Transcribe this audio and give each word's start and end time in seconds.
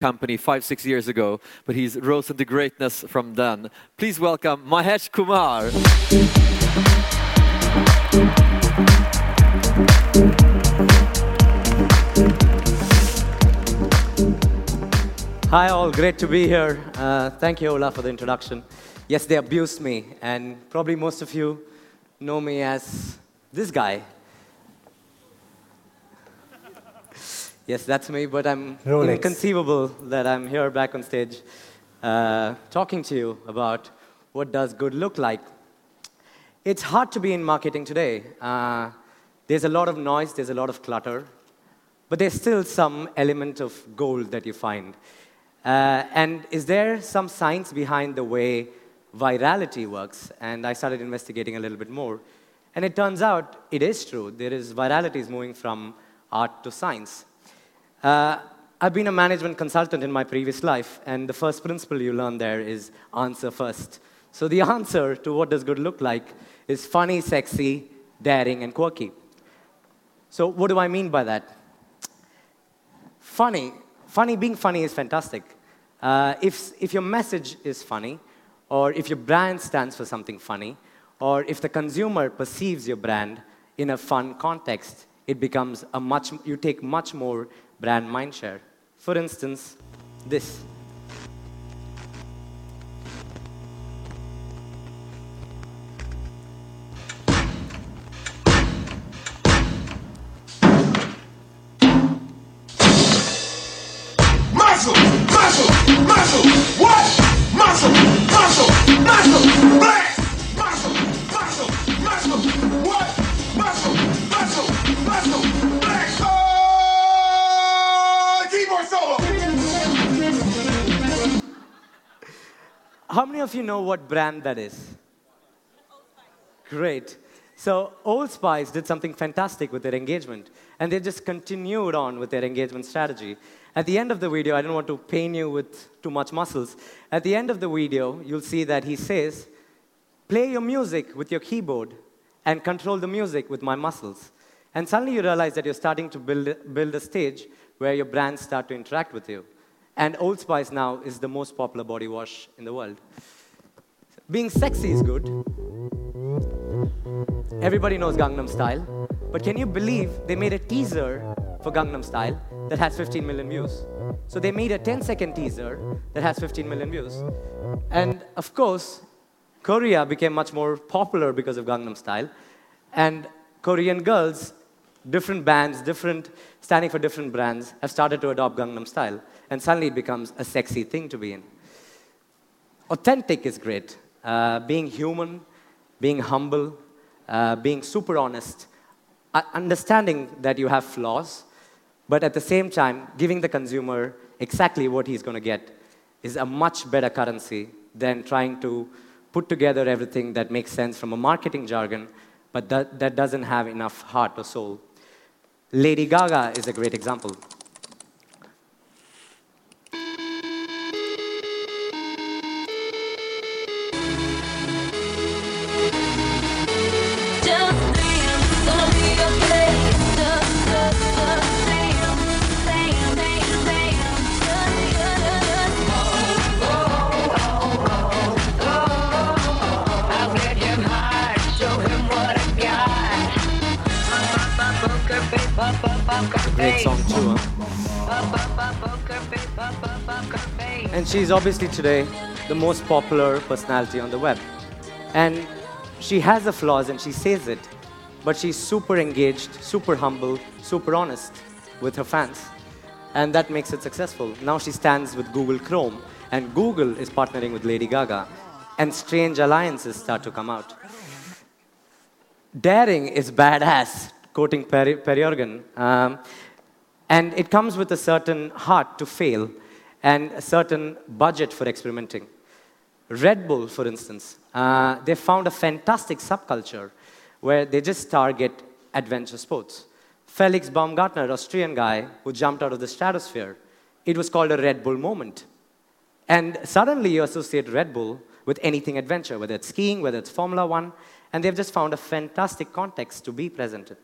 company 0.00 0.36
five, 0.36 0.62
six 0.62 0.86
years 0.86 1.08
ago, 1.08 1.40
but 1.66 1.74
he's 1.74 1.96
rose 1.96 2.30
into 2.30 2.44
greatness 2.44 3.04
from 3.08 3.34
then. 3.34 3.68
Please 3.96 4.20
welcome 4.20 4.64
Mahesh 4.64 5.10
Kumar. 5.10 5.70
Hi, 15.50 15.70
all. 15.70 15.90
Great 15.90 16.16
to 16.18 16.28
be 16.28 16.46
here. 16.46 16.78
Uh, 16.94 17.30
thank 17.30 17.60
you, 17.60 17.70
Ola, 17.70 17.90
for 17.90 18.02
the 18.02 18.08
introduction. 18.08 18.62
Yes, 19.08 19.26
they 19.26 19.34
abused 19.34 19.80
me, 19.80 20.04
and 20.22 20.56
probably 20.70 20.94
most 20.94 21.22
of 21.22 21.34
you 21.34 21.58
know 22.20 22.40
me 22.40 22.62
as 22.62 23.18
this 23.52 23.72
guy. 23.72 24.02
Yes, 27.68 27.84
that's 27.84 28.08
me, 28.08 28.24
but 28.24 28.46
I'm 28.46 28.78
Rolex. 28.78 29.16
inconceivable 29.16 29.88
that 30.04 30.26
I'm 30.26 30.48
here 30.48 30.70
back 30.70 30.94
on 30.94 31.02
stage 31.02 31.42
uh, 32.02 32.54
talking 32.70 33.02
to 33.02 33.14
you 33.14 33.38
about 33.46 33.90
what 34.32 34.50
does 34.52 34.72
good 34.72 34.94
look 34.94 35.18
like. 35.18 35.42
It's 36.64 36.80
hard 36.80 37.12
to 37.12 37.20
be 37.20 37.34
in 37.34 37.44
marketing 37.44 37.84
today. 37.84 38.22
Uh, 38.40 38.90
there's 39.48 39.64
a 39.64 39.68
lot 39.68 39.90
of 39.90 39.98
noise, 39.98 40.32
there's 40.32 40.48
a 40.48 40.54
lot 40.54 40.70
of 40.70 40.80
clutter, 40.80 41.26
but 42.08 42.18
there's 42.18 42.32
still 42.32 42.64
some 42.64 43.10
element 43.18 43.60
of 43.60 43.74
gold 43.94 44.30
that 44.30 44.46
you 44.46 44.54
find. 44.54 44.96
Uh, 45.62 46.04
and 46.14 46.46
is 46.50 46.64
there 46.64 47.02
some 47.02 47.28
science 47.28 47.70
behind 47.70 48.16
the 48.16 48.24
way 48.24 48.68
virality 49.14 49.86
works? 49.86 50.32
And 50.40 50.66
I 50.66 50.72
started 50.72 51.02
investigating 51.02 51.56
a 51.56 51.60
little 51.60 51.76
bit 51.76 51.90
more. 51.90 52.18
And 52.74 52.82
it 52.82 52.96
turns 52.96 53.20
out 53.20 53.66
it 53.70 53.82
is 53.82 54.06
true. 54.06 54.30
There 54.30 54.54
is 54.54 54.72
virality 54.72 55.16
is 55.16 55.28
moving 55.28 55.52
from 55.52 55.94
art 56.32 56.64
to 56.64 56.70
science. 56.70 57.26
Uh, 58.02 58.38
I've 58.80 58.94
been 58.94 59.08
a 59.08 59.12
management 59.12 59.58
consultant 59.58 60.04
in 60.04 60.12
my 60.12 60.22
previous 60.22 60.62
life, 60.62 61.00
and 61.04 61.28
the 61.28 61.32
first 61.32 61.64
principle 61.64 62.00
you 62.00 62.12
learn 62.12 62.38
there 62.38 62.60
is 62.60 62.92
answer 63.12 63.50
first. 63.50 63.98
So 64.30 64.46
the 64.46 64.60
answer 64.60 65.16
to 65.16 65.32
what 65.32 65.50
does 65.50 65.64
good 65.64 65.80
look 65.80 66.00
like 66.00 66.28
is 66.68 66.86
funny, 66.86 67.20
sexy, 67.20 67.90
daring, 68.22 68.62
and 68.62 68.72
quirky. 68.72 69.10
So 70.30 70.46
what 70.46 70.68
do 70.68 70.78
I 70.78 70.86
mean 70.86 71.08
by 71.08 71.24
that? 71.24 71.56
Funny, 73.18 73.72
funny, 74.06 74.36
being 74.36 74.54
funny 74.54 74.84
is 74.84 74.92
fantastic. 74.92 75.42
Uh, 76.00 76.34
if, 76.40 76.70
if 76.80 76.92
your 76.92 77.02
message 77.02 77.56
is 77.64 77.82
funny, 77.82 78.20
or 78.68 78.92
if 78.92 79.08
your 79.08 79.16
brand 79.16 79.60
stands 79.60 79.96
for 79.96 80.04
something 80.04 80.38
funny, 80.38 80.76
or 81.18 81.42
if 81.44 81.60
the 81.60 81.68
consumer 81.68 82.30
perceives 82.30 82.86
your 82.86 82.96
brand 82.96 83.42
in 83.76 83.90
a 83.90 83.96
fun 83.96 84.34
context, 84.34 85.06
it 85.26 85.40
becomes 85.40 85.84
a 85.94 85.98
much, 85.98 86.30
you 86.44 86.56
take 86.56 86.80
much 86.80 87.12
more 87.12 87.48
brand 87.80 88.08
mindshare. 88.08 88.60
For 88.98 89.16
instance, 89.16 89.76
this. 90.26 90.62
How 123.10 123.24
many 123.24 123.40
of 123.40 123.54
you 123.54 123.62
know 123.62 123.80
what 123.80 124.06
brand 124.06 124.42
that 124.42 124.58
is? 124.58 124.96
Great. 126.68 127.16
So 127.56 127.94
Old 128.04 128.30
Spice 128.30 128.70
did 128.70 128.86
something 128.86 129.14
fantastic 129.14 129.72
with 129.72 129.82
their 129.82 129.94
engagement, 129.94 130.50
and 130.78 130.92
they 130.92 131.00
just 131.00 131.24
continued 131.24 131.94
on 131.94 132.18
with 132.18 132.30
their 132.30 132.44
engagement 132.44 132.84
strategy. 132.84 133.36
At 133.74 133.86
the 133.86 133.98
end 133.98 134.12
of 134.12 134.20
the 134.20 134.28
video, 134.28 134.54
I 134.54 134.62
don't 134.62 134.74
want 134.74 134.86
to 134.88 134.98
pain 134.98 135.34
you 135.34 135.48
with 135.50 136.02
too 136.02 136.10
much 136.10 136.32
muscles. 136.32 136.76
At 137.10 137.24
the 137.24 137.34
end 137.34 137.50
of 137.50 137.60
the 137.60 137.68
video, 137.68 138.20
you'll 138.20 138.42
see 138.42 138.64
that 138.64 138.84
he 138.84 138.94
says, 138.94 139.48
play 140.28 140.50
your 140.50 140.60
music 140.60 141.16
with 141.16 141.30
your 141.30 141.40
keyboard 141.40 141.94
and 142.44 142.62
control 142.62 142.98
the 142.98 143.08
music 143.08 143.48
with 143.48 143.62
my 143.62 143.74
muscles. 143.74 144.32
And 144.74 144.86
suddenly 144.86 145.14
you 145.14 145.22
realize 145.22 145.54
that 145.54 145.64
you're 145.64 145.74
starting 145.74 146.10
to 146.10 146.18
build, 146.18 146.74
build 146.74 146.94
a 146.94 147.00
stage 147.00 147.46
where 147.78 147.94
your 147.94 148.04
brands 148.04 148.42
start 148.42 148.68
to 148.68 148.74
interact 148.74 149.14
with 149.14 149.28
you. 149.28 149.46
And 149.98 150.16
Old 150.20 150.38
Spice 150.38 150.70
now 150.70 151.00
is 151.04 151.18
the 151.18 151.28
most 151.28 151.56
popular 151.56 151.82
body 151.82 152.06
wash 152.06 152.48
in 152.56 152.64
the 152.64 152.72
world. 152.72 153.00
Being 154.30 154.48
sexy 154.48 154.92
is 154.92 155.02
good. 155.02 155.24
Everybody 157.60 157.98
knows 157.98 158.16
Gangnam 158.16 158.48
Style. 158.48 158.86
But 159.32 159.42
can 159.42 159.58
you 159.58 159.66
believe 159.66 160.10
they 160.28 160.36
made 160.36 160.52
a 160.52 160.58
teaser 160.58 161.34
for 161.64 161.72
Gangnam 161.72 162.04
Style 162.04 162.40
that 162.68 162.78
has 162.78 162.96
15 162.96 163.26
million 163.26 163.48
views? 163.48 163.84
So 164.28 164.38
they 164.38 164.52
made 164.52 164.70
a 164.70 164.78
10 164.78 165.02
second 165.02 165.34
teaser 165.34 166.00
that 166.14 166.22
has 166.22 166.38
15 166.38 166.68
million 166.68 166.92
views. 166.92 167.20
And 167.90 168.24
of 168.36 168.54
course, 168.54 169.02
Korea 169.64 170.06
became 170.06 170.32
much 170.32 170.52
more 170.52 170.76
popular 170.76 171.32
because 171.32 171.56
of 171.56 171.66
Gangnam 171.66 171.96
Style. 171.96 172.30
And 172.92 173.26
Korean 173.62 174.04
girls, 174.04 174.52
different 175.08 175.44
bands, 175.44 175.82
different, 175.82 176.30
standing 176.60 176.90
for 176.90 176.98
different 176.98 177.32
brands, 177.32 177.74
have 177.80 177.90
started 177.90 178.20
to 178.20 178.30
adopt 178.30 178.56
Gangnam 178.56 178.86
Style. 178.86 179.20
And 179.50 179.62
suddenly 179.62 179.88
it 179.88 179.94
becomes 179.94 180.32
a 180.38 180.44
sexy 180.44 180.84
thing 180.84 181.08
to 181.08 181.18
be 181.18 181.32
in. 181.32 181.42
Authentic 182.90 183.46
is 183.46 183.58
great. 183.58 183.98
Uh, 184.24 184.60
being 184.60 184.86
human, 184.86 185.40
being 186.00 186.18
humble, 186.18 186.76
uh, 187.28 187.56
being 187.56 187.82
super 187.82 188.16
honest, 188.16 188.66
uh, 189.34 189.42
understanding 189.52 190.34
that 190.40 190.58
you 190.58 190.68
have 190.68 190.84
flaws, 190.84 191.44
but 192.08 192.24
at 192.24 192.32
the 192.34 192.40
same 192.40 192.70
time, 192.70 193.08
giving 193.18 193.40
the 193.40 193.48
consumer 193.48 194.16
exactly 194.40 194.88
what 194.88 195.06
he's 195.06 195.22
going 195.22 195.34
to 195.34 195.40
get 195.40 195.70
is 196.22 196.36
a 196.36 196.46
much 196.46 196.90
better 196.90 197.10
currency 197.10 197.68
than 197.94 198.22
trying 198.22 198.60
to 198.60 198.88
put 199.32 199.48
together 199.48 199.86
everything 199.88 200.32
that 200.32 200.50
makes 200.50 200.72
sense 200.72 200.98
from 200.98 201.12
a 201.12 201.16
marketing 201.16 201.66
jargon, 201.66 202.08
but 202.52 202.68
that, 202.68 202.98
that 202.98 203.14
doesn't 203.14 203.42
have 203.42 203.68
enough 203.68 204.02
heart 204.02 204.32
or 204.36 204.44
soul. 204.44 204.80
Lady 205.70 206.06
Gaga 206.06 206.54
is 206.56 206.66
a 206.66 206.72
great 206.72 206.94
example. 206.94 207.36
Great 236.58 236.80
song 236.80 236.98
too, 237.06 237.36
And 240.92 241.06
she's 241.06 241.30
obviously 241.30 241.68
today 241.68 242.04
the 242.48 242.54
most 242.56 242.84
popular 242.86 243.38
personality 243.42 244.00
on 244.00 244.10
the 244.10 244.18
web. 244.18 244.36
And 245.14 245.46
she 246.00 246.18
has 246.18 246.42
the 246.42 246.52
flaws 246.52 246.88
and 246.88 247.00
she 247.00 247.12
says 247.12 247.46
it, 247.46 247.60
but 248.24 248.36
she's 248.36 248.56
super 248.56 248.96
engaged, 248.96 249.54
super 249.62 249.94
humble, 249.94 250.36
super 250.60 250.96
honest 250.96 251.32
with 251.80 251.94
her 251.94 252.02
fans. 252.02 252.44
And 253.14 253.32
that 253.36 253.50
makes 253.50 253.72
it 253.72 253.80
successful. 253.80 254.34
Now 254.42 254.58
she 254.58 254.72
stands 254.72 255.14
with 255.14 255.32
Google 255.32 255.60
Chrome, 255.60 256.02
and 256.32 256.52
Google 256.56 256.98
is 256.98 257.08
partnering 257.08 257.52
with 257.52 257.64
Lady 257.64 257.86
Gaga, 257.86 258.26
and 258.78 258.92
strange 258.92 259.38
alliances 259.38 259.94
start 259.94 260.24
to 260.24 260.32
come 260.32 260.50
out. 260.50 260.74
Daring 262.60 263.06
is 263.06 263.30
badass, 263.30 264.10
quoting 264.32 264.64
Perry, 264.64 264.96
Perry 264.96 265.24
Organ. 265.24 265.62
Um, 265.76 266.18
and 267.08 267.32
it 267.34 267.50
comes 267.50 267.76
with 267.76 267.90
a 267.92 267.96
certain 267.96 268.50
heart 268.50 268.98
to 268.98 269.06
fail 269.06 269.50
and 270.02 270.30
a 270.32 270.42
certain 270.42 270.96
budget 271.08 271.52
for 271.52 271.66
experimenting. 271.66 272.26
Red 273.08 273.48
Bull, 273.48 273.66
for 273.68 273.86
instance, 273.86 274.38
uh, 274.54 274.96
they 275.04 275.14
found 275.14 275.46
a 275.46 275.50
fantastic 275.50 276.18
subculture 276.18 276.90
where 277.40 277.64
they 277.64 277.80
just 277.80 278.10
target 278.10 278.52
adventure 278.92 279.38
sports. 279.38 279.86
Felix 280.26 280.68
Baumgartner, 280.68 281.30
Austrian 281.30 281.74
guy 281.74 282.06
who 282.22 282.32
jumped 282.32 282.62
out 282.62 282.72
of 282.72 282.80
the 282.80 282.86
stratosphere, 282.86 283.56
it 284.04 284.16
was 284.16 284.28
called 284.28 284.52
a 284.52 284.58
Red 284.58 284.82
Bull 284.82 284.96
moment. 284.96 285.44
And 286.28 286.58
suddenly 286.64 287.10
you 287.10 287.22
associate 287.22 287.68
Red 287.68 287.94
Bull 287.94 288.20
with 288.44 288.58
anything 288.62 288.98
adventure, 288.98 289.38
whether 289.38 289.54
it's 289.54 289.68
skiing, 289.68 290.02
whether 290.02 290.18
it's 290.18 290.30
Formula 290.30 290.66
One, 290.66 290.92
and 291.32 291.42
they've 291.42 291.56
just 291.56 291.72
found 291.72 291.94
a 291.94 291.96
fantastic 291.96 292.72
context 292.72 293.24
to 293.24 293.32
be 293.32 293.48
presented. 293.48 293.96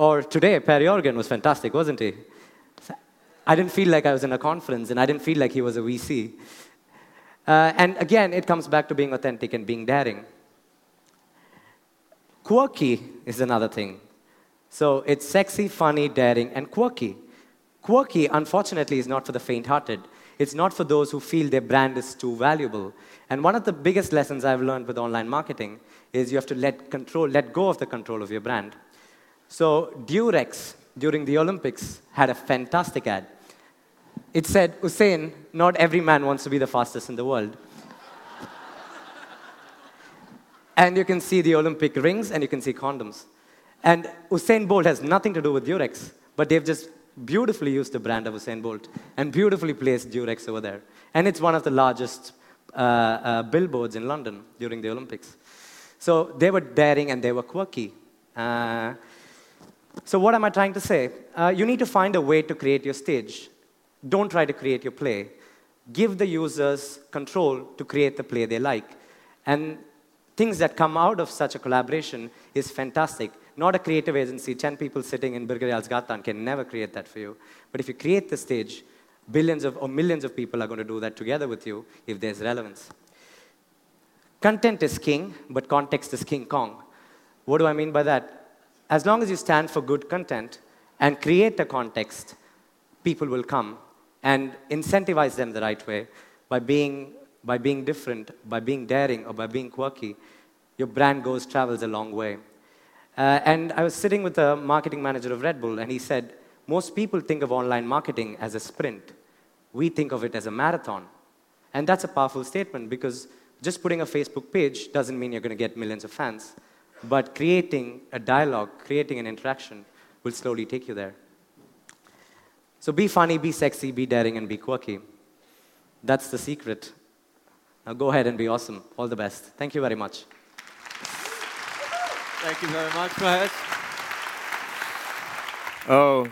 Or 0.00 0.22
today, 0.22 0.58
Perry 0.60 0.88
Organ 0.88 1.14
was 1.14 1.28
fantastic, 1.28 1.74
wasn't 1.74 2.00
he? 2.00 2.14
I 3.46 3.54
didn't 3.54 3.70
feel 3.70 3.88
like 3.88 4.06
I 4.06 4.14
was 4.14 4.24
in 4.24 4.32
a 4.32 4.38
conference, 4.38 4.88
and 4.88 4.98
I 4.98 5.04
didn't 5.04 5.20
feel 5.20 5.36
like 5.36 5.52
he 5.52 5.60
was 5.60 5.76
a 5.76 5.80
VC. 5.80 6.32
Uh, 7.46 7.74
and 7.76 7.98
again, 7.98 8.32
it 8.32 8.46
comes 8.46 8.66
back 8.66 8.88
to 8.88 8.94
being 8.94 9.12
authentic 9.12 9.52
and 9.52 9.66
being 9.66 9.84
daring. 9.84 10.24
Quirky 12.42 13.10
is 13.26 13.42
another 13.42 13.68
thing. 13.68 14.00
So 14.70 15.04
it's 15.06 15.28
sexy, 15.28 15.68
funny, 15.68 16.08
daring, 16.08 16.48
and 16.54 16.70
quirky. 16.70 17.18
Quirky, 17.82 18.24
unfortunately, 18.24 19.00
is 19.00 19.06
not 19.06 19.26
for 19.26 19.32
the 19.32 19.40
faint 19.40 19.66
hearted. 19.66 20.00
It's 20.38 20.54
not 20.54 20.72
for 20.72 20.84
those 20.84 21.10
who 21.10 21.20
feel 21.20 21.50
their 21.50 21.60
brand 21.60 21.98
is 21.98 22.14
too 22.14 22.36
valuable. 22.36 22.94
And 23.28 23.44
one 23.44 23.54
of 23.54 23.64
the 23.64 23.74
biggest 23.74 24.14
lessons 24.14 24.46
I've 24.46 24.62
learned 24.62 24.86
with 24.86 24.96
online 24.96 25.28
marketing 25.28 25.78
is 26.14 26.32
you 26.32 26.38
have 26.38 26.46
to 26.46 26.54
let, 26.54 26.90
control, 26.90 27.28
let 27.28 27.52
go 27.52 27.68
of 27.68 27.76
the 27.76 27.84
control 27.84 28.22
of 28.22 28.30
your 28.30 28.40
brand. 28.40 28.76
So 29.50 29.92
Durex, 30.06 30.74
during 30.96 31.24
the 31.24 31.36
Olympics, 31.36 32.00
had 32.12 32.30
a 32.30 32.34
fantastic 32.34 33.08
ad. 33.08 33.26
It 34.32 34.46
said, 34.46 34.80
Usain, 34.80 35.32
not 35.52 35.76
every 35.76 36.00
man 36.00 36.24
wants 36.24 36.44
to 36.44 36.50
be 36.50 36.56
the 36.56 36.68
fastest 36.68 37.08
in 37.08 37.16
the 37.16 37.24
world. 37.24 37.56
and 40.76 40.96
you 40.96 41.04
can 41.04 41.20
see 41.20 41.42
the 41.42 41.56
Olympic 41.56 41.96
rings 41.96 42.30
and 42.30 42.44
you 42.44 42.48
can 42.48 42.62
see 42.62 42.72
condoms. 42.72 43.24
And 43.82 44.08
Usain 44.30 44.68
Bolt 44.68 44.86
has 44.86 45.02
nothing 45.02 45.34
to 45.34 45.42
do 45.42 45.52
with 45.52 45.66
Durex, 45.66 46.12
but 46.36 46.48
they've 46.48 46.64
just 46.64 46.88
beautifully 47.24 47.72
used 47.72 47.92
the 47.92 47.98
brand 47.98 48.28
of 48.28 48.34
Usain 48.34 48.62
Bolt 48.62 48.86
and 49.16 49.32
beautifully 49.32 49.74
placed 49.74 50.10
Durex 50.10 50.48
over 50.48 50.60
there. 50.60 50.80
And 51.12 51.26
it's 51.26 51.40
one 51.40 51.56
of 51.56 51.64
the 51.64 51.72
largest 51.72 52.34
uh, 52.72 52.78
uh, 52.78 53.42
billboards 53.42 53.96
in 53.96 54.06
London 54.06 54.44
during 54.60 54.80
the 54.80 54.90
Olympics. 54.90 55.36
So 55.98 56.36
they 56.38 56.52
were 56.52 56.60
daring 56.60 57.10
and 57.10 57.20
they 57.20 57.32
were 57.32 57.42
quirky. 57.42 57.94
Uh, 58.36 58.94
so, 60.04 60.18
what 60.18 60.34
am 60.34 60.44
I 60.44 60.50
trying 60.50 60.72
to 60.74 60.80
say? 60.80 61.10
Uh, 61.34 61.52
you 61.54 61.66
need 61.66 61.78
to 61.80 61.86
find 61.86 62.14
a 62.16 62.20
way 62.20 62.42
to 62.42 62.54
create 62.54 62.84
your 62.84 62.94
stage. 62.94 63.48
Don't 64.08 64.30
try 64.30 64.44
to 64.44 64.52
create 64.52 64.84
your 64.84 64.92
play. 64.92 65.28
Give 65.92 66.16
the 66.16 66.26
users 66.26 67.00
control 67.10 67.64
to 67.76 67.84
create 67.84 68.16
the 68.16 68.24
play 68.24 68.46
they 68.46 68.58
like. 68.58 68.88
And 69.46 69.78
things 70.36 70.58
that 70.58 70.76
come 70.76 70.96
out 70.96 71.20
of 71.20 71.28
such 71.28 71.54
a 71.54 71.58
collaboration 71.58 72.30
is 72.54 72.70
fantastic. 72.70 73.32
Not 73.56 73.74
a 73.74 73.78
creative 73.78 74.16
agency, 74.16 74.54
10 74.54 74.76
people 74.76 75.02
sitting 75.02 75.34
in 75.34 75.46
Birger 75.46 75.68
Jarlsgatan 75.68 76.22
can 76.22 76.44
never 76.44 76.64
create 76.64 76.92
that 76.94 77.08
for 77.08 77.18
you. 77.18 77.36
But 77.72 77.80
if 77.80 77.88
you 77.88 77.94
create 77.94 78.30
the 78.30 78.36
stage, 78.36 78.84
billions 79.30 79.64
of, 79.64 79.76
or 79.78 79.88
millions 79.88 80.24
of 80.24 80.34
people 80.34 80.62
are 80.62 80.66
going 80.66 80.78
to 80.78 80.84
do 80.84 81.00
that 81.00 81.16
together 81.16 81.48
with 81.48 81.66
you 81.66 81.84
if 82.06 82.20
there's 82.20 82.40
relevance. 82.40 82.88
Content 84.40 84.82
is 84.82 84.98
king, 84.98 85.34
but 85.50 85.68
context 85.68 86.14
is 86.14 86.24
King 86.24 86.46
Kong. 86.46 86.82
What 87.44 87.58
do 87.58 87.66
I 87.66 87.74
mean 87.74 87.92
by 87.92 88.02
that? 88.04 88.39
As 88.90 89.06
long 89.06 89.22
as 89.22 89.30
you 89.30 89.36
stand 89.36 89.70
for 89.70 89.80
good 89.80 90.08
content 90.08 90.58
and 90.98 91.20
create 91.20 91.58
a 91.60 91.64
context, 91.64 92.34
people 93.04 93.28
will 93.28 93.44
come 93.44 93.78
and 94.24 94.52
incentivize 94.68 95.36
them 95.36 95.52
the 95.52 95.60
right 95.60 95.86
way 95.86 96.08
by 96.48 96.58
being, 96.58 97.12
by 97.44 97.56
being 97.56 97.84
different, 97.84 98.32
by 98.48 98.58
being 98.58 98.86
daring, 98.86 99.24
or 99.26 99.32
by 99.32 99.46
being 99.46 99.70
quirky. 99.70 100.16
Your 100.76 100.88
brand 100.88 101.22
goes, 101.22 101.46
travels 101.46 101.84
a 101.84 101.86
long 101.86 102.10
way. 102.10 102.38
Uh, 103.16 103.38
and 103.44 103.72
I 103.72 103.84
was 103.84 103.94
sitting 103.94 104.24
with 104.24 104.34
the 104.34 104.56
marketing 104.56 105.00
manager 105.00 105.32
of 105.32 105.42
Red 105.42 105.60
Bull, 105.60 105.78
and 105.78 105.90
he 105.90 106.00
said, 106.00 106.34
Most 106.66 106.96
people 106.96 107.20
think 107.20 107.44
of 107.44 107.52
online 107.52 107.86
marketing 107.86 108.36
as 108.40 108.56
a 108.56 108.60
sprint. 108.60 109.12
We 109.72 109.88
think 109.88 110.10
of 110.10 110.24
it 110.24 110.34
as 110.34 110.46
a 110.46 110.50
marathon. 110.50 111.06
And 111.72 111.86
that's 111.86 112.02
a 112.02 112.08
powerful 112.08 112.42
statement 112.42 112.90
because 112.90 113.28
just 113.62 113.82
putting 113.82 114.00
a 114.00 114.06
Facebook 114.06 114.50
page 114.52 114.92
doesn't 114.92 115.16
mean 115.16 115.30
you're 115.30 115.40
going 115.40 115.56
to 115.56 115.64
get 115.68 115.76
millions 115.76 116.02
of 116.02 116.10
fans. 116.10 116.54
But 117.04 117.34
creating 117.34 118.02
a 118.12 118.18
dialogue, 118.18 118.70
creating 118.84 119.18
an 119.18 119.26
interaction 119.26 119.84
will 120.22 120.32
slowly 120.32 120.66
take 120.66 120.86
you 120.86 120.94
there. 120.94 121.14
So 122.78 122.92
be 122.92 123.08
funny, 123.08 123.38
be 123.38 123.52
sexy, 123.52 123.90
be 123.92 124.06
daring, 124.06 124.36
and 124.36 124.48
be 124.48 124.56
quirky. 124.56 125.00
That's 126.02 126.30
the 126.30 126.38
secret. 126.38 126.92
Now 127.86 127.94
go 127.94 128.10
ahead 128.10 128.26
and 128.26 128.36
be 128.38 128.48
awesome. 128.48 128.84
All 128.96 129.08
the 129.08 129.16
best. 129.16 129.44
Thank 129.56 129.74
you 129.74 129.80
very 129.80 129.94
much. 129.94 130.24
Thank 132.42 132.62
you 132.62 132.68
very 132.68 132.92
much, 132.94 133.10
Mahesh. 133.12 133.52
Oh, 135.88 136.26